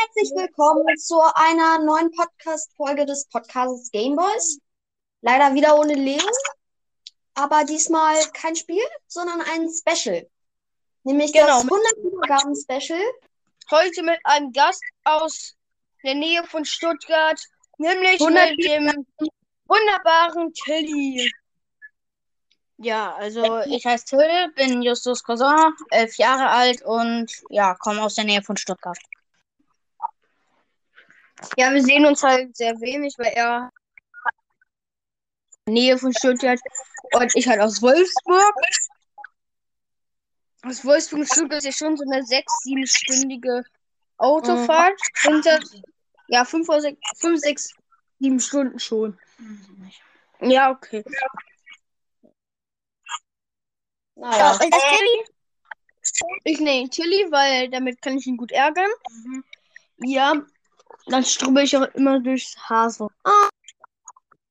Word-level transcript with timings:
herzlich 0.00 0.30
willkommen 0.36 0.96
zu 0.96 1.20
einer 1.34 1.80
neuen 1.80 2.12
Podcast-Folge 2.12 3.04
des 3.04 3.26
Podcasts 3.30 3.90
Gameboys. 3.90 4.60
Leider 5.22 5.54
wieder 5.54 5.76
ohne 5.76 5.94
Leo, 5.94 6.22
aber 7.34 7.64
diesmal 7.64 8.14
kein 8.32 8.54
Spiel, 8.54 8.82
sondern 9.08 9.40
ein 9.40 9.68
Special. 9.68 10.28
Nämlich 11.02 11.32
Genau. 11.32 11.46
das 11.46 11.64
100 11.64 11.96
Wiedergaben 11.96 12.54
Special. 12.54 13.00
Heute 13.72 14.02
mit 14.04 14.20
einem 14.22 14.52
Gast 14.52 14.82
aus 15.02 15.56
der 16.04 16.14
Nähe 16.14 16.44
von 16.44 16.64
Stuttgart, 16.64 17.40
nämlich 17.78 18.20
100 18.20 18.50
mit 18.50 18.66
dem 18.66 19.04
wunderbaren 19.66 20.52
Tilly. 20.52 21.28
Ja, 22.76 23.16
also 23.16 23.58
ich 23.62 23.84
heiße 23.84 24.04
Till, 24.04 24.52
bin 24.54 24.80
Justus 24.82 25.24
Cousin, 25.24 25.72
elf 25.90 26.16
Jahre 26.18 26.50
alt 26.50 26.82
und 26.82 27.32
ja, 27.50 27.74
komme 27.74 28.02
aus 28.02 28.14
der 28.14 28.24
Nähe 28.24 28.42
von 28.42 28.56
Stuttgart. 28.56 28.98
Ja, 31.56 31.72
wir 31.72 31.82
sehen 31.82 32.06
uns 32.06 32.22
halt 32.22 32.56
sehr 32.56 32.80
wenig, 32.80 33.14
weil 33.18 33.32
er 33.32 33.70
Nähe 35.66 35.98
von 35.98 36.12
Stuttgart 36.12 36.58
und 37.12 37.36
ich 37.36 37.46
halt 37.46 37.60
aus 37.60 37.80
Wolfsburg. 37.82 38.54
Aus 40.62 40.84
Wolfsburg 40.84 41.20
und 41.20 41.26
Stuttgart 41.26 41.58
ist 41.58 41.64
ja 41.64 41.72
schon 41.72 41.96
so 41.96 42.04
eine 42.04 42.24
sechs-, 42.24 42.62
siebenstündige 42.62 43.64
Autofahrt. 44.16 44.98
Hinter, 45.22 45.60
ja, 46.28 46.44
fünf 46.44 46.68
oder 46.68 46.80
sechs, 46.80 46.98
fünf, 47.18 47.40
sechs, 47.40 47.74
sieben 48.18 48.40
Stunden 48.40 48.78
schon. 48.78 49.18
Ja, 50.40 50.70
okay. 50.70 51.04
Naja, 54.16 54.52
ist 54.52 54.60
das 54.60 54.70
Tilly? 54.70 55.24
Ich 56.44 56.58
nenne 56.60 56.88
Tilly, 56.88 57.30
weil 57.30 57.70
damit 57.70 58.02
kann 58.02 58.18
ich 58.18 58.26
ihn 58.26 58.36
gut 58.36 58.50
ärgern. 58.50 58.90
Ja, 59.98 60.34
dann 61.06 61.24
strubbel 61.24 61.64
ich 61.64 61.76
auch 61.76 61.86
immer 61.94 62.20
durchs 62.20 62.56
Haar 62.68 62.90
so. 62.90 63.10
Ah. 63.24 63.48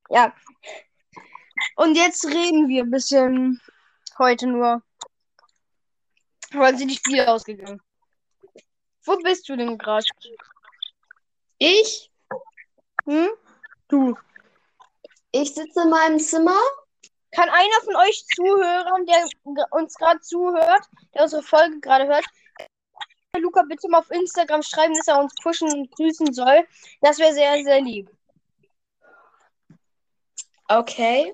Ja. 0.10 0.34
Und 1.76 1.96
jetzt 1.96 2.26
reden 2.26 2.68
wir 2.68 2.84
ein 2.84 2.92
bisschen 2.92 3.62
heute 4.18 4.48
nur. 4.48 4.82
Heute 6.54 6.78
sind 6.78 6.90
die 6.90 6.96
Spiele 6.96 7.28
ausgegangen. 7.28 7.82
Wo 9.04 9.18
bist 9.18 9.48
du 9.50 9.56
denn 9.56 9.78
gerade? 9.78 10.06
ich, 11.60 12.12
Hm? 13.06 13.30
Du. 13.88 14.16
ich 15.32 15.54
sitze 15.54 15.82
in 15.84 15.90
meinem 15.90 16.20
Zimmer. 16.20 16.58
Kann 17.32 17.50
einer 17.50 17.82
von 17.84 17.96
euch 17.96 18.26
Zuhörern, 18.36 19.06
der 19.06 19.26
uns 19.72 19.96
gerade 19.96 20.20
zuhört, 20.22 20.86
der 21.14 21.24
unsere 21.24 21.44
Folge 21.44 21.80
gerade 21.80 22.08
hört, 22.08 22.26
Luca 23.40 23.64
bitte 23.64 23.88
mal 23.90 24.00
auf 24.00 24.12
Instagram 24.12 24.64
schreiben, 24.64 24.96
dass 24.96 25.08
er 25.08 25.20
uns 25.20 25.34
pushen 25.36 25.72
und 25.72 25.92
grüßen 25.92 26.34
soll. 26.34 26.68
Das 27.02 27.20
wäre 27.20 27.34
sehr, 27.34 27.64
sehr 27.64 27.82
lieb. 27.82 28.10
Okay. 30.68 31.34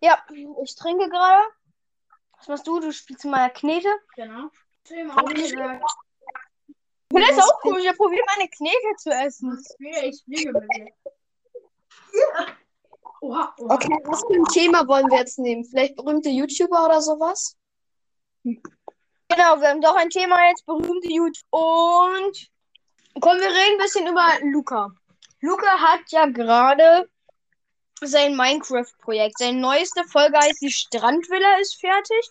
Ja, 0.00 0.22
ich 0.62 0.74
trinke 0.76 1.08
gerade. 1.08 1.44
Was 2.38 2.48
machst 2.48 2.66
du? 2.66 2.78
Du 2.80 2.92
spielst 2.92 3.24
mal 3.24 3.50
Knete. 3.50 3.88
Genau. 4.16 4.50
Das 4.84 4.96
ist 7.30 7.42
auch 7.42 7.64
cool. 7.64 7.78
Ich 7.78 7.96
probiere 7.96 8.24
meine 8.36 8.48
Knete 8.50 8.96
zu 8.98 9.10
essen. 9.10 9.58
Ich 10.02 10.22
fliege 10.24 10.52
mit 10.52 10.68
dir. 10.74 10.92
Oha, 13.20 13.54
oha. 13.56 13.74
Okay, 13.74 13.98
was 14.04 14.20
für 14.20 14.34
ein 14.34 14.44
Thema 14.52 14.86
wollen 14.86 15.10
wir 15.10 15.18
jetzt 15.18 15.38
nehmen? 15.38 15.64
Vielleicht 15.64 15.96
berühmte 15.96 16.28
YouTuber 16.28 16.84
oder 16.84 17.00
sowas? 17.00 17.56
Genau, 19.34 19.60
wir 19.60 19.68
haben 19.68 19.80
doch 19.80 19.96
ein 19.96 20.10
Thema 20.10 20.48
jetzt, 20.48 20.64
berühmte 20.64 21.10
YouTube. 21.10 21.42
Und 21.50 22.50
kommen 23.20 23.40
wir 23.40 23.48
reden 23.48 23.72
ein 23.72 23.78
bisschen 23.78 24.06
über 24.06 24.28
Luca. 24.42 24.92
Luca 25.40 25.78
hat 25.80 26.02
ja 26.10 26.26
gerade 26.26 27.08
sein 28.00 28.36
Minecraft-Projekt. 28.36 29.38
Seine 29.38 29.58
neueste 29.58 30.04
Folge 30.04 30.38
heißt 30.38 30.62
Die 30.62 30.70
Strandvilla 30.70 31.58
ist 31.58 31.80
fertig. 31.80 32.30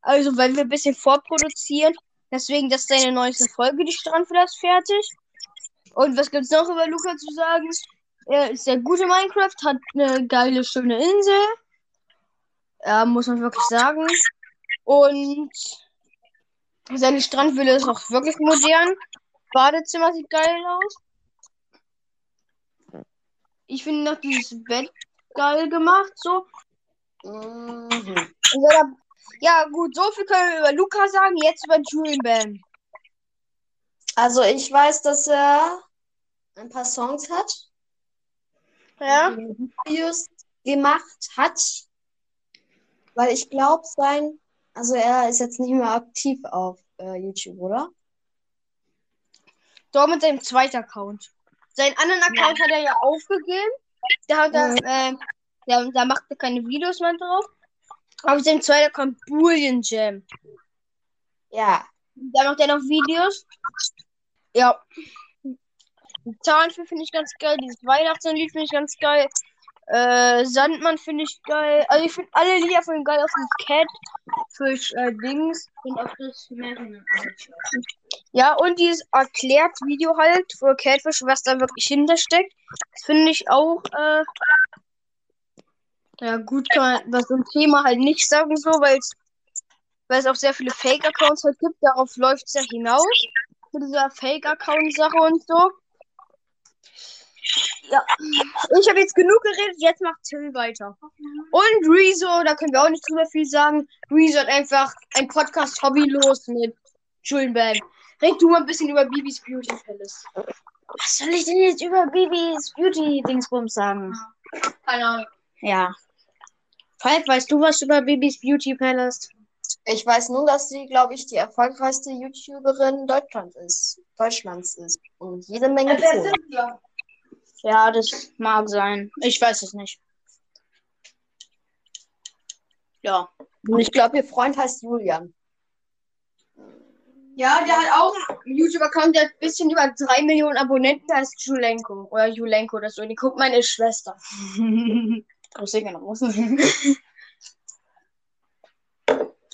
Also, 0.00 0.34
weil 0.38 0.54
wir 0.54 0.62
ein 0.62 0.70
bisschen 0.70 0.94
vorproduzieren. 0.94 1.94
Deswegen, 2.30 2.70
das 2.70 2.82
ist 2.82 2.88
seine 2.88 3.12
neueste 3.12 3.46
Folge, 3.50 3.84
die 3.84 3.92
Strandvilla 3.92 4.44
ist 4.44 4.58
fertig. 4.58 5.10
Und 5.94 6.16
was 6.16 6.30
gibt's 6.30 6.50
noch 6.50 6.68
über 6.70 6.86
Luca 6.86 7.14
zu 7.14 7.30
sagen? 7.34 7.68
Er 8.24 8.52
ist 8.52 8.64
sehr 8.64 8.78
gut 8.78 9.00
in 9.00 9.08
Minecraft, 9.08 9.66
hat 9.66 9.76
eine 9.94 10.26
geile, 10.26 10.64
schöne 10.64 10.96
Insel. 10.96 11.46
Ja, 12.86 13.04
muss 13.04 13.26
man 13.26 13.42
wirklich 13.42 13.64
sagen. 13.64 14.06
Und 14.84 15.52
seine 16.94 17.20
Strandvilla 17.20 17.76
ist 17.76 17.88
auch 17.88 18.00
wirklich 18.10 18.36
modern. 18.38 18.94
Badezimmer 19.52 20.12
sieht 20.12 20.28
geil 20.30 20.64
aus. 20.66 20.96
Ich 23.66 23.84
finde 23.84 24.10
noch 24.10 24.20
dieses 24.20 24.62
Bett 24.64 24.90
geil 25.34 25.68
gemacht, 25.68 26.12
so. 26.16 26.46
Mhm. 27.24 28.34
Ja, 29.40 29.64
gut, 29.66 29.94
so 29.94 30.10
viel 30.12 30.24
können 30.24 30.52
wir 30.52 30.58
über 30.60 30.72
Luca 30.72 31.06
sagen. 31.08 31.36
Jetzt 31.36 31.66
über 31.66 31.78
Julian 31.90 32.18
Bam. 32.22 32.60
Also 34.14 34.42
ich 34.42 34.72
weiß, 34.72 35.02
dass 35.02 35.26
er 35.26 35.80
ein 36.56 36.70
paar 36.70 36.84
Songs 36.84 37.30
hat, 37.30 37.68
Ja? 39.00 39.36
Videos 39.36 40.26
gemacht 40.64 41.28
hat, 41.36 41.60
weil 43.14 43.32
ich 43.32 43.48
glaube, 43.48 43.84
sein, 43.84 44.40
also 44.78 44.94
er 44.94 45.28
ist 45.28 45.40
jetzt 45.40 45.58
nicht 45.58 45.72
mehr 45.74 45.90
aktiv 45.90 46.38
auf 46.44 46.78
äh, 46.98 47.16
YouTube, 47.16 47.58
oder? 47.58 47.88
Doch 49.92 50.06
mit 50.06 50.22
seinem 50.22 50.40
zweiten 50.40 50.76
Account. 50.76 51.30
Seinen 51.74 51.96
anderen 51.98 52.22
Account 52.22 52.60
hat 52.60 52.70
er 52.70 52.80
ja 52.82 52.94
aufgegeben. 53.00 53.72
Da 54.28 54.36
hat 54.44 54.54
er, 54.54 54.68
Mhm. 54.68 54.78
äh, 54.84 55.12
da, 55.66 55.84
da 55.92 56.04
macht 56.04 56.22
er 56.28 56.36
keine 56.36 56.60
Videos 56.64 57.00
mehr 57.00 57.14
drauf. 57.18 57.44
Auf 58.22 58.40
seinem 58.42 58.62
zweiten 58.62 58.86
Account 58.86 59.18
Bullion 59.26 59.80
Jam. 59.82 60.24
Ja. 61.50 61.84
Da 62.14 62.44
macht 62.44 62.60
er 62.60 62.68
noch 62.68 62.82
Videos. 62.82 63.46
Ja. 64.54 64.80
Die 65.42 66.38
Zahlenspiel 66.42 66.86
finde 66.86 67.04
ich 67.04 67.12
ganz 67.12 67.32
geil. 67.38 67.56
Dieses 67.62 67.82
Weihnachtslied 67.84 68.50
finde 68.52 68.64
ich 68.64 68.70
ganz 68.70 68.96
geil. 69.00 69.28
Äh, 69.90 70.44
Sandmann 70.44 70.98
finde 70.98 71.24
ich 71.24 71.40
geil. 71.44 71.84
Also 71.88 72.04
ich 72.04 72.12
finde 72.12 72.28
alle 72.32 72.58
Lieder 72.58 72.82
von 72.82 73.02
geil. 73.04 73.18
Auf 73.20 73.30
das 73.34 73.66
Catfish 73.66 74.92
äh, 74.94 75.12
Dings. 75.22 75.66
Und 75.84 75.98
auf 75.98 76.12
das 76.18 76.48
Meeren. 76.50 77.04
Ja, 78.32 78.54
und 78.54 78.78
dieses 78.78 79.06
Erklärt-Video 79.12 80.16
halt 80.18 80.52
für 80.58 80.76
Catfish, 80.76 81.22
was 81.22 81.42
da 81.42 81.58
wirklich 81.58 81.86
hintersteckt. 81.86 82.52
Das 82.92 83.04
finde 83.04 83.30
ich 83.30 83.48
auch, 83.50 83.82
äh, 83.96 84.24
ja, 86.20 86.36
gut, 86.36 86.68
kann 86.68 87.04
man 87.06 87.24
einem 87.24 87.44
Thema 87.52 87.84
halt 87.84 87.98
nicht 87.98 88.28
sagen, 88.28 88.56
so, 88.56 88.70
weil 88.70 88.98
es 88.98 89.12
weil 90.08 90.20
es 90.20 90.26
auch 90.26 90.34
sehr 90.34 90.54
viele 90.54 90.70
Fake-Accounts 90.70 91.44
halt 91.44 91.58
gibt. 91.58 91.76
Darauf 91.82 92.16
läuft 92.16 92.44
es 92.46 92.54
ja 92.54 92.62
hinaus. 92.62 93.06
Mit 93.72 93.82
dieser 93.82 94.10
Fake-Account-Sache 94.10 95.16
und 95.16 95.46
so. 95.46 95.70
Ja, 97.90 98.04
ich 98.80 98.88
habe 98.88 99.00
jetzt 99.00 99.14
genug 99.14 99.40
geredet, 99.42 99.76
jetzt 99.78 100.02
macht 100.02 100.22
Till 100.22 100.52
weiter. 100.52 100.96
Und 101.00 101.88
Rezo, 101.88 102.42
da 102.44 102.54
können 102.54 102.72
wir 102.72 102.82
auch 102.82 102.90
nicht 102.90 103.04
drüber 103.08 103.26
viel 103.26 103.46
sagen. 103.46 103.88
Rezo 104.10 104.40
hat 104.40 104.48
einfach 104.48 104.94
ein 105.14 105.28
Podcast 105.28 105.82
hobbylos 105.82 106.48
mit 106.48 106.76
Julian 107.22 107.54
Bam. 107.54 107.78
Red 108.20 108.40
du 108.40 108.48
mal 108.50 108.60
ein 108.60 108.66
bisschen 108.66 108.90
über 108.90 109.04
Bibis 109.04 109.40
Beauty 109.40 109.74
Palace. 109.86 110.24
Was 110.86 111.18
soll 111.18 111.28
ich 111.28 111.44
denn 111.44 111.58
jetzt 111.58 111.82
über 111.82 112.06
Bibis 112.06 112.72
Beauty-Dingsbums 112.76 113.74
sagen? 113.74 114.12
Keine 114.84 115.06
Ahnung. 115.06 115.26
Ja. 115.60 115.94
Falk, 116.98 117.28
weißt 117.28 117.50
du 117.52 117.60
was 117.60 117.82
über 117.82 118.02
Bibis 118.02 118.40
Beauty 118.40 118.74
Palace? 118.74 119.28
Ich 119.84 120.04
weiß 120.04 120.30
nur, 120.30 120.46
dass 120.46 120.68
sie, 120.68 120.86
glaube 120.86 121.14
ich, 121.14 121.26
die 121.26 121.36
erfolgreichste 121.36 122.10
YouTuberin 122.10 123.06
Deutschlands 123.06 123.56
ist. 123.56 124.00
Deutschlands 124.16 124.76
ist. 124.76 125.00
Und 125.18 125.46
jede 125.46 125.68
Menge 125.68 125.98
Follower. 125.98 126.80
Ja, 127.62 127.90
das 127.90 128.32
mag 128.38 128.68
sein. 128.68 129.10
Ich 129.20 129.40
weiß 129.40 129.62
es 129.62 129.72
nicht. 129.74 130.00
Ja. 133.02 133.28
Und 133.68 133.80
ich 133.80 133.90
glaube, 133.90 134.18
ihr 134.18 134.24
Freund 134.24 134.56
heißt 134.56 134.82
Julian. 134.82 135.34
Ja, 137.36 137.64
der 137.64 137.76
hat 137.76 137.92
auch 138.00 138.14
einen 138.44 138.56
YouTube-Account, 138.56 139.14
der 139.14 139.26
hat 139.26 139.30
ein 139.30 139.38
bisschen 139.38 139.70
über 139.70 139.94
3 139.96 140.22
Millionen 140.24 140.56
Abonnenten, 140.56 141.06
der 141.06 141.18
heißt 141.18 141.40
Julenko. 141.46 142.08
Oder 142.10 142.26
Julenko 142.26 142.78
oder 142.78 142.90
so. 142.90 143.04
Die 143.06 143.14
guckt 143.14 143.38
meine 143.38 143.62
Schwester. 143.62 144.18
Grüße 145.54 145.82
gehen 145.82 145.94
raus. 145.94 146.20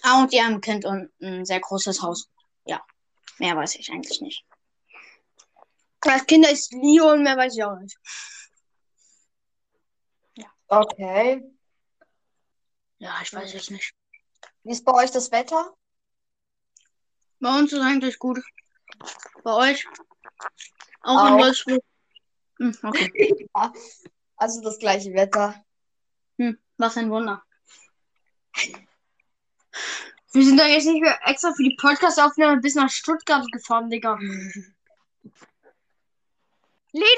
ah, 0.03 0.23
und 0.23 0.33
die 0.33 0.41
haben 0.43 0.55
ein 0.55 0.61
Kind 0.63 0.87
und 0.87 1.11
ein 1.21 1.45
sehr 1.45 1.61
großes 1.61 2.01
Haus. 2.01 2.31
Ja. 2.65 2.83
Mehr 3.39 3.55
weiß 3.55 3.75
ich 3.75 3.91
eigentlich 3.93 4.23
nicht. 4.23 4.47
Das 6.05 6.27
Kind 6.27 6.47
ist 6.47 6.73
Leo 6.73 7.13
und 7.13 7.23
mehr 7.23 7.37
weiß 7.37 7.57
ich 7.57 7.65
auch 7.65 7.79
nicht. 7.79 7.97
Okay. 10.69 11.43
Ja, 12.99 13.19
ich 13.23 13.33
weiß 13.33 13.55
es 13.55 13.71
nicht. 13.71 13.95
Wie 14.63 14.73
ist 14.73 14.85
bei 14.85 14.93
euch 14.95 15.11
das 15.11 15.31
Wetter? 15.31 15.75
Bei 17.41 17.59
uns 17.59 17.73
ist 17.73 17.81
eigentlich 17.81 18.19
gut. 18.19 18.41
Bei 19.43 19.71
euch? 19.71 19.87
Auch, 21.01 21.19
Auch. 21.19 21.29
in 21.29 21.35
Wolfsburg? 21.39 21.83
Hm, 22.59 22.77
okay. 22.83 23.49
Also 24.37 24.61
das 24.63 24.81
gleiche 24.81 25.15
Wetter. 25.15 25.65
Hm, 26.39 26.59
was 26.77 26.97
ein 26.97 27.09
Wunder. 27.09 27.43
Wir 30.33 30.45
sind 30.45 30.59
da 30.59 30.67
jetzt 30.67 30.87
nicht 30.87 31.01
mehr 31.01 31.17
extra 31.25 31.53
für 31.55 31.63
die 31.63 31.77
Podcast-Aufnahme 31.81 32.61
bis 32.61 32.75
nach 32.75 32.91
Stuttgart 32.91 33.47
gefahren, 33.53 33.91
Digga. 33.91 34.19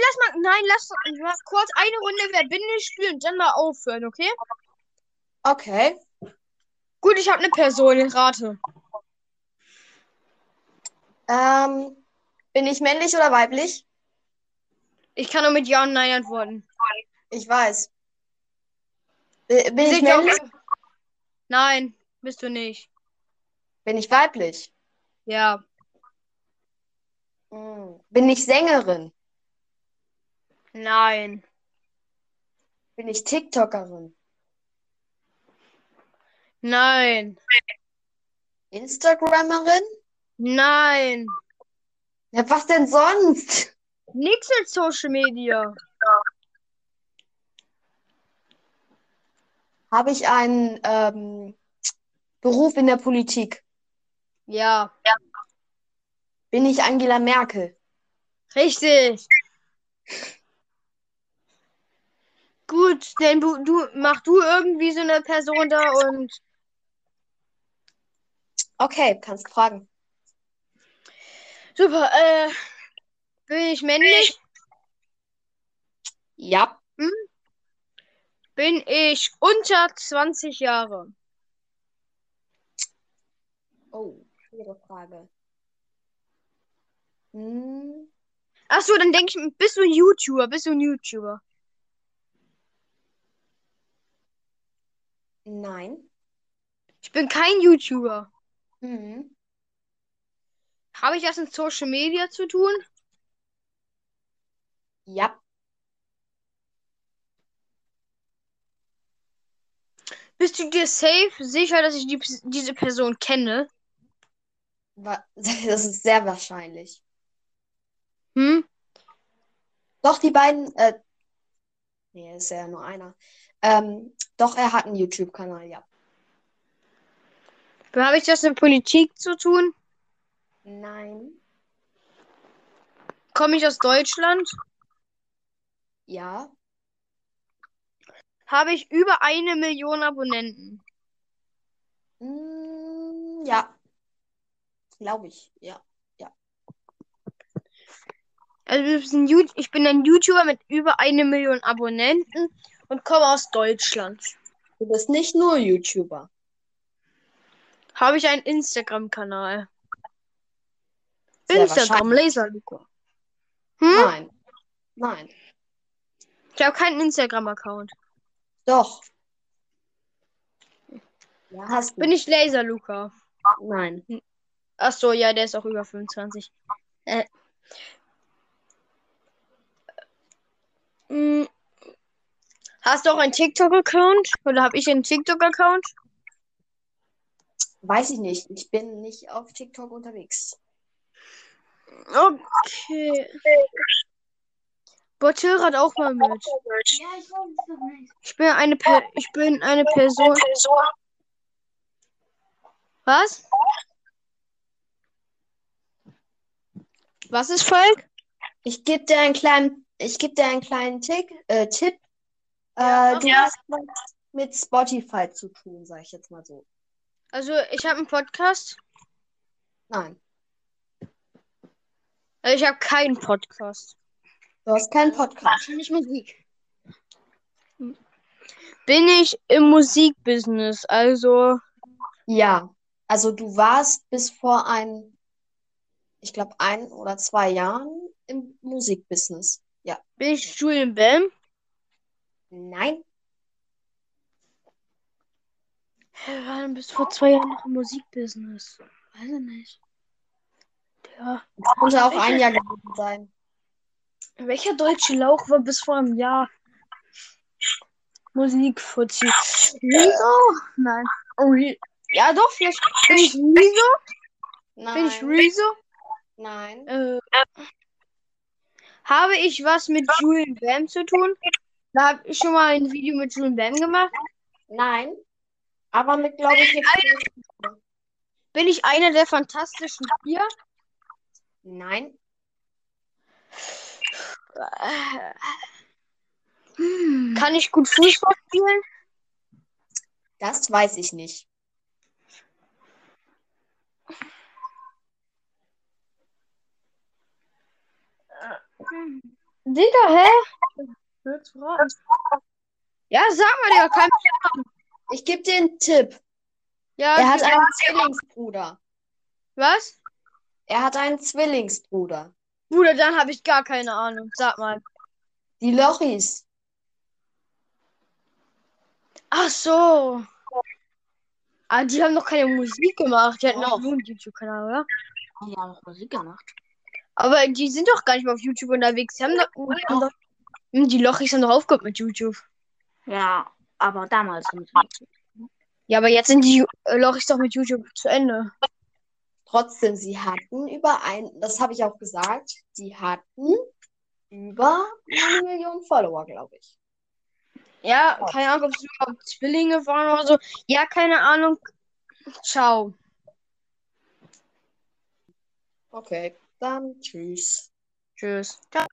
Lass 0.07 0.35
mal, 0.35 0.41
nein, 0.41 0.63
lass, 0.69 0.89
lass 1.19 1.45
kurz 1.45 1.71
eine 1.75 1.97
Runde 1.99 2.23
Wer 2.33 2.49
bin 2.49 2.61
ich 2.77 2.87
spielen 2.87 3.15
und 3.15 3.25
dann 3.25 3.37
mal 3.37 3.53
aufhören, 3.53 4.05
okay? 4.05 4.31
Okay. 5.43 5.99
Gut, 7.01 7.19
ich 7.19 7.29
habe 7.29 7.41
eine 7.41 7.51
Person, 7.51 7.99
ich 7.99 8.15
rate. 8.15 8.59
Ähm, 11.29 12.05
bin 12.53 12.67
ich 12.67 12.81
männlich 12.81 13.15
oder 13.15 13.33
weiblich? 13.33 13.85
Ich 15.15 15.31
kann 15.31 15.43
nur 15.43 15.53
mit 15.53 15.67
Ja 15.67 15.83
und 15.83 15.93
Nein 15.93 16.13
antworten. 16.13 16.69
Ich 17.31 17.49
weiß. 17.49 17.91
Äh, 19.49 19.71
Bin 19.71 19.87
ich 19.87 20.03
männlich? 20.03 20.39
Nein, 21.49 21.95
bist 22.21 22.43
du 22.43 22.51
nicht. 22.51 22.91
Bin 23.85 23.97
ich 23.97 24.11
weiblich? 24.11 24.73
Ja. 25.25 25.63
Hm. 27.51 28.01
Bin 28.11 28.29
ich 28.29 28.45
Sängerin? 28.45 29.13
Nein. 30.77 31.43
Bin 32.97 33.09
ich 33.09 33.25
TikTokerin? 33.25 34.15
Nein. 36.61 37.39
Instagrammerin? 38.71 39.83
Nein. 40.37 41.27
Ja, 42.31 42.49
was 42.51 42.67
denn 42.67 42.87
sonst? 42.87 43.75
Nix 44.13 44.51
mit 44.59 44.69
Social 44.69 45.11
Media. 45.11 45.75
Habe 49.91 50.11
ich 50.11 50.29
einen 50.29 50.79
ähm, 50.83 51.57
Beruf 52.43 52.77
in 52.77 52.87
der 52.87 52.99
Politik? 52.99 53.65
Ja. 54.45 54.95
Bin 56.51 56.67
ich 56.67 56.83
Angela 56.83 57.19
Merkel? 57.19 57.75
Richtig. 58.55 59.27
Gut, 62.69 63.13
denn 63.21 63.41
du, 63.41 63.57
du 63.65 63.87
mach 63.95 64.21
du 64.23 64.41
irgendwie 64.41 64.93
so 64.93 65.01
eine 65.01 65.21
Person 65.23 65.69
da 65.69 65.91
und 66.09 66.33
Okay, 68.79 69.19
kannst 69.21 69.49
fragen. 69.51 69.89
super, 71.77 72.11
äh, 72.13 72.51
bin 73.47 73.59
ich 73.73 73.83
männlich? 73.83 74.39
Ja. 76.37 76.81
Bin 78.57 78.83
ich 78.87 79.31
unter 79.39 79.89
20 79.95 80.59
Jahre? 80.61 81.13
Oh, 83.93 84.25
schwere 84.37 84.77
Frage. 84.87 85.29
Hm, 87.33 88.09
Ach 88.69 88.81
so, 88.81 88.97
dann 88.97 89.13
denke 89.13 89.33
ich, 89.41 89.57
bist 89.59 89.77
du 89.77 89.83
ein 89.83 89.91
YouTuber? 89.93 90.47
Bist 90.49 90.67
du 90.67 90.71
ein 90.71 90.81
YouTuber? 90.81 91.41
Nein. 95.47 95.97
Ich 97.03 97.13
bin 97.13 97.29
kein 97.29 97.61
YouTuber. 97.63 98.33
Mhm. 98.81 99.37
Habe 100.95 101.17
ich 101.17 101.25
was 101.25 101.37
mit 101.37 101.55
Social 101.55 101.89
Media 101.89 102.29
zu 102.31 102.47
tun? 102.49 102.73
Ja. 105.07 105.41
Bist 110.39 110.59
du 110.59 110.71
dir 110.71 110.87
safe 110.87 111.33
sicher, 111.41 111.83
dass 111.83 111.95
ich 111.95 112.07
die, 112.07 112.19
diese 112.45 112.75
Person 112.75 113.19
kenne? 113.19 113.69
Das 115.37 115.85
ist 115.85 116.03
sehr 116.03 116.25
wahrscheinlich. 116.25 117.03
Hm? 118.37 118.61
Doch, 120.03 120.19
die 120.19 120.31
beiden, 120.31 120.75
äh, 120.77 120.95
nee, 122.13 122.37
ist 122.37 122.51
ja 122.51 122.67
nur 122.69 122.83
einer. 122.85 123.15
Ähm, 123.67 124.13
doch, 124.37 124.57
er 124.57 124.73
hat 124.73 124.87
einen 124.87 124.95
YouTube-Kanal, 124.95 125.67
ja. 125.67 125.83
Habe 127.97 128.19
ich 128.19 128.23
das 128.25 128.43
mit 128.45 128.55
Politik 128.55 129.19
zu 129.19 129.37
tun? 129.37 129.75
Nein. 130.63 131.33
Komme 133.35 133.57
ich 133.57 133.67
aus 133.67 133.79
Deutschland? 133.79 134.49
Ja. 136.07 136.49
Habe 138.47 138.73
ich 138.73 138.89
über 138.93 139.21
eine 139.23 139.57
Million 139.57 140.05
Abonnenten? 140.05 140.81
Mm, 142.21 143.45
ja. 143.47 143.75
Glaube 145.01 145.27
ich, 145.27 145.51
ja. 145.61 145.83
Also 148.69 149.17
ein 149.17 149.29
Ju- 149.29 149.51
ich 149.55 149.71
bin 149.71 149.87
ein 149.87 150.05
YouTuber 150.05 150.45
mit 150.45 150.61
über 150.69 150.99
eine 150.99 151.25
Million 151.25 151.63
Abonnenten 151.63 152.49
und 152.89 153.05
komme 153.05 153.27
aus 153.27 153.51
Deutschland. 153.51 154.23
Du 154.79 154.87
bist 154.87 155.09
nicht 155.09 155.35
nur 155.35 155.57
YouTuber. 155.57 156.29
Habe 157.95 158.19
ich 158.19 158.29
einen 158.29 158.43
Instagram-Kanal? 158.43 159.69
Instagram, 161.49 162.13
Laserluca. 162.13 162.87
Hm? 163.79 163.95
Nein. 164.05 164.31
Nein. 164.97 165.29
Ich 166.55 166.65
habe 166.65 166.77
keinen 166.77 167.01
Instagram-Account. 167.01 167.93
Doch. 168.67 169.03
Ja, 171.51 171.69
hast 171.69 171.97
du. 171.97 172.01
Bin 172.01 172.13
ich 172.13 172.27
Laserluca? 172.27 173.13
Nein. 173.61 174.05
Ach 174.79 174.93
so, 174.93 175.13
ja, 175.13 175.33
der 175.33 175.45
ist 175.45 175.55
auch 175.55 175.65
über 175.65 175.85
25. 175.85 176.53
Äh. 177.05 177.25
Mm. 181.09 181.47
Hast 182.87 183.05
du 183.05 183.11
auch 183.11 183.19
einen 183.19 183.33
TikTok-Account? 183.33 184.31
Oder 184.45 184.63
habe 184.63 184.79
ich 184.79 184.89
einen 184.89 185.03
TikTok-Account? 185.03 185.85
Weiß 187.83 188.11
ich 188.11 188.19
nicht. 188.19 188.49
Ich 188.49 188.71
bin 188.71 189.01
nicht 189.01 189.29
auf 189.29 189.53
TikTok 189.53 189.91
unterwegs. 189.91 190.57
Okay. 192.07 193.29
Botil 195.19 195.61
hat 195.61 195.75
auch 195.75 195.93
mal 195.97 196.15
mit. 196.15 196.29
Ja, 196.29 196.77
ich 196.85 197.01
weiß 197.01 197.25
es 197.25 197.69
noch 197.69 197.89
nicht. 197.89 198.13
Ich 198.21 198.37
bin 198.37 198.49
eine 198.49 198.77
per 198.77 199.03
ich 199.15 199.33
bin 199.33 199.61
eine 199.65 199.85
Person. 199.85 200.37
Was? 203.05 203.45
Was 207.31 207.51
ist 207.51 207.65
Falk? 207.65 208.09
Ich 208.63 208.85
gebe 208.85 209.05
dir 209.07 209.19
einen 209.19 209.35
kleinen, 209.35 209.87
ich 209.99 210.19
gebe 210.19 210.35
dir 210.35 210.45
einen 210.45 210.61
kleinen 210.61 211.01
Tick, 211.01 211.33
äh, 211.49 211.67
Tipp. 211.69 211.99
Ja, 212.79 213.17
äh, 213.17 213.19
du 213.19 213.29
ja. 213.29 213.37
hast 213.45 213.59
was 213.69 214.15
mit 214.33 214.55
Spotify 214.55 215.31
zu 215.31 215.49
tun, 215.49 215.87
sage 215.87 216.03
ich 216.03 216.13
jetzt 216.13 216.31
mal 216.31 216.45
so. 216.45 216.67
Also, 217.31 217.53
ich 217.73 217.85
habe 217.85 217.99
einen 217.99 218.07
Podcast. 218.07 218.77
Nein. 219.89 220.21
Also, 222.43 222.57
ich 222.57 222.67
habe 222.67 222.79
keinen 222.79 223.19
Podcast. 223.19 223.97
Du 224.65 224.73
hast 224.73 224.91
keinen 224.91 225.13
Podcast. 225.13 225.45
Wahrscheinlich 225.45 225.91
Musik. 225.91 226.45
Bin 228.87 229.09
ich 229.09 229.39
im 229.49 229.71
Musikbusiness? 229.71 230.85
Also, 230.85 231.59
Ja. 232.27 232.71
Also 233.09 233.31
du 233.31 233.57
warst 233.57 234.09
bis 234.11 234.31
vor 234.31 234.67
ein, 234.67 235.17
ich 236.21 236.33
glaube, 236.33 236.57
ein 236.59 236.91
oder 236.91 237.17
zwei 237.17 237.51
Jahren 237.51 237.89
im 238.27 238.59
Musikbusiness. 238.63 239.63
Ja. 239.85 239.99
bin 240.17 240.33
ich 240.33 240.57
Julian 240.57 240.95
Bam? 240.95 241.31
Nein. 242.51 243.05
Wir 246.25 246.47
waren 246.47 246.75
bis 246.75 246.91
vor 246.91 247.11
zwei 247.11 247.31
Jahren 247.33 247.49
noch 247.49 247.65
im 247.65 247.73
Musikbusiness. 247.73 248.79
Weiß 249.15 249.25
ich 249.25 249.41
nicht. 249.41 249.81
Ja. 251.19 251.43
Das 251.57 251.75
könnte 251.79 252.05
auch 252.05 252.17
ein 252.17 252.39
Jahr 252.39 252.53
gewesen 252.53 252.95
sein. 252.97 253.33
Welcher 254.39 254.75
deutsche 254.75 255.15
Lauch 255.15 255.49
war 255.49 255.61
bis 255.61 255.81
vor 255.81 255.97
einem 255.97 256.15
Jahr 256.15 256.51
Musikfuzzi? 258.35 259.27
Rezo? 259.27 260.61
Nein. 260.77 261.05
Oh, 261.39 261.51
Re 261.51 261.77
ja, 262.13 262.33
doch, 262.33 262.51
vielleicht 262.53 262.81
bin 263.09 263.17
ich 263.17 263.35
Rezo? 263.35 263.89
Bin 264.75 265.07
ich 265.07 265.23
Nein. 265.23 265.29
Rezo? 265.31 265.77
Nein. 266.37 266.87
Äh, 266.87 267.19
habe 269.05 269.37
ich 269.37 269.65
was 269.65 269.89
mit 269.89 270.07
Julian 270.21 270.55
Bam 270.55 270.89
zu 270.89 271.05
tun? 271.05 271.35
Da 271.97 272.11
habe 272.11 272.29
ich 272.29 272.37
schon 272.37 272.53
mal 272.53 272.75
ein 272.75 272.93
Video 272.93 273.17
mit 273.17 273.35
Julian 273.35 273.57
Bam 273.57 273.75
gemacht. 273.75 274.13
Nein. 274.69 275.17
Aber 275.93 276.19
mit, 276.19 276.37
glaube 276.37 276.59
ich, 276.59 276.75
jetzt. 276.75 276.91
Bin 278.53 278.69
ich 278.69 278.85
einer 278.85 279.13
der 279.13 279.25
fantastischen 279.25 280.07
vier? 280.23 280.47
Nein. 281.63 282.19
Hm. 286.77 287.35
Kann 287.39 287.55
ich 287.55 287.73
gut 287.73 287.89
Fußball 287.89 288.35
spielen? 288.47 288.83
Das 290.39 290.71
weiß 290.71 290.99
ich 290.99 291.15
nicht. 291.15 291.49
Digga, 299.65 300.09
hä? 300.09 300.29
Ja, 303.09 303.23
sag 303.31 303.55
mal, 303.63 303.71
Digga, 303.71 303.89
kein 303.89 304.09
Ich 305.13 305.25
gebe 305.25 305.43
dir 305.43 305.57
einen 305.57 305.79
Tipp. 305.79 306.21
Ja, 306.97 307.17
Er 307.17 307.29
hat 307.29 307.41
ja. 307.41 307.49
einen 307.49 307.67
Zwillingsbruder. 307.75 308.81
Was? 309.57 310.01
Er 310.67 310.83
hat 310.85 310.97
einen 310.97 311.19
Zwillingsbruder. 311.19 312.33
Bruder, 312.69 312.95
dann 312.95 313.17
habe 313.17 313.31
ich 313.31 313.43
gar 313.43 313.63
keine 313.65 313.93
Ahnung. 313.93 314.31
Sag 314.35 314.59
mal. 314.59 314.83
Die 315.61 315.73
Lochis. 315.73 316.47
Ach 319.31 319.49
so. 319.49 320.25
Ah, 321.69 321.85
die 321.85 322.03
haben 322.03 322.15
noch 322.15 322.25
keine 322.25 322.47
Musik 322.47 322.97
gemacht. 322.97 323.43
Die 323.43 323.49
hatten 323.49 323.61
noch 323.61 323.81
nur 323.81 323.93
einen 323.93 324.05
YouTube-Kanal, 324.05 324.65
oder? 324.65 324.87
Die 325.47 325.57
haben 325.57 325.73
auch 325.73 325.83
Musik 325.83 326.11
gemacht. 326.11 326.45
Aber 327.17 327.47
die 327.49 327.69
sind 327.69 327.89
doch 327.89 328.05
gar 328.05 328.15
nicht 328.15 328.25
mehr 328.25 328.35
auf 328.35 328.41
YouTube 328.41 328.71
unterwegs. 328.71 329.17
Die 329.17 329.25
haben 329.25 329.37
doch, 329.37 329.49
die, 329.55 329.85
haben 329.87 330.01
doch, 330.01 330.11
die 330.85 330.99
Lochis 330.99 331.33
haben 331.33 331.43
doch 331.43 331.51
aufgehört 331.51 331.85
mit 331.85 331.99
YouTube. 331.99 332.37
Ja, 333.07 333.51
aber 333.79 334.07
damals 334.07 334.47
haben 334.49 334.67
sie. 334.67 335.07
Ja, 335.87 335.99
aber 335.99 336.09
jetzt 336.09 336.27
sind 336.27 336.45
die 336.45 336.65
äh, 336.85 336.97
Lochis 336.97 337.27
doch 337.27 337.39
mit 337.39 337.55
YouTube 337.55 337.87
zu 337.95 338.09
Ende. 338.09 338.51
Trotzdem, 339.45 339.95
sie 339.95 340.19
hatten 340.19 340.69
über 340.69 341.03
ein, 341.05 341.31
das 341.41 341.61
habe 341.61 341.73
ich 341.73 341.85
auch 341.85 341.97
gesagt, 341.99 342.55
die 342.77 342.97
hatten 342.97 343.55
über 344.29 344.85
eine 345.09 345.43
Million 345.43 345.83
Follower, 345.85 346.27
glaube 346.27 346.57
ich. 346.57 346.77
Ja, 347.83 348.19
keine 348.33 348.51
Ahnung, 348.51 348.69
ob 348.69 348.75
es 348.75 348.83
überhaupt 348.83 349.29
Zwillinge 349.29 349.87
waren 349.87 350.13
oder 350.13 350.27
so. 350.27 350.39
Ja, 350.67 350.87
keine 350.87 351.21
Ahnung. 351.21 351.59
Ciao. 352.43 352.93
Okay, 355.93 356.37
dann 356.59 357.01
tschüss. 357.01 357.71
Tschüss. 358.17 358.61
Ciao. 358.71 358.87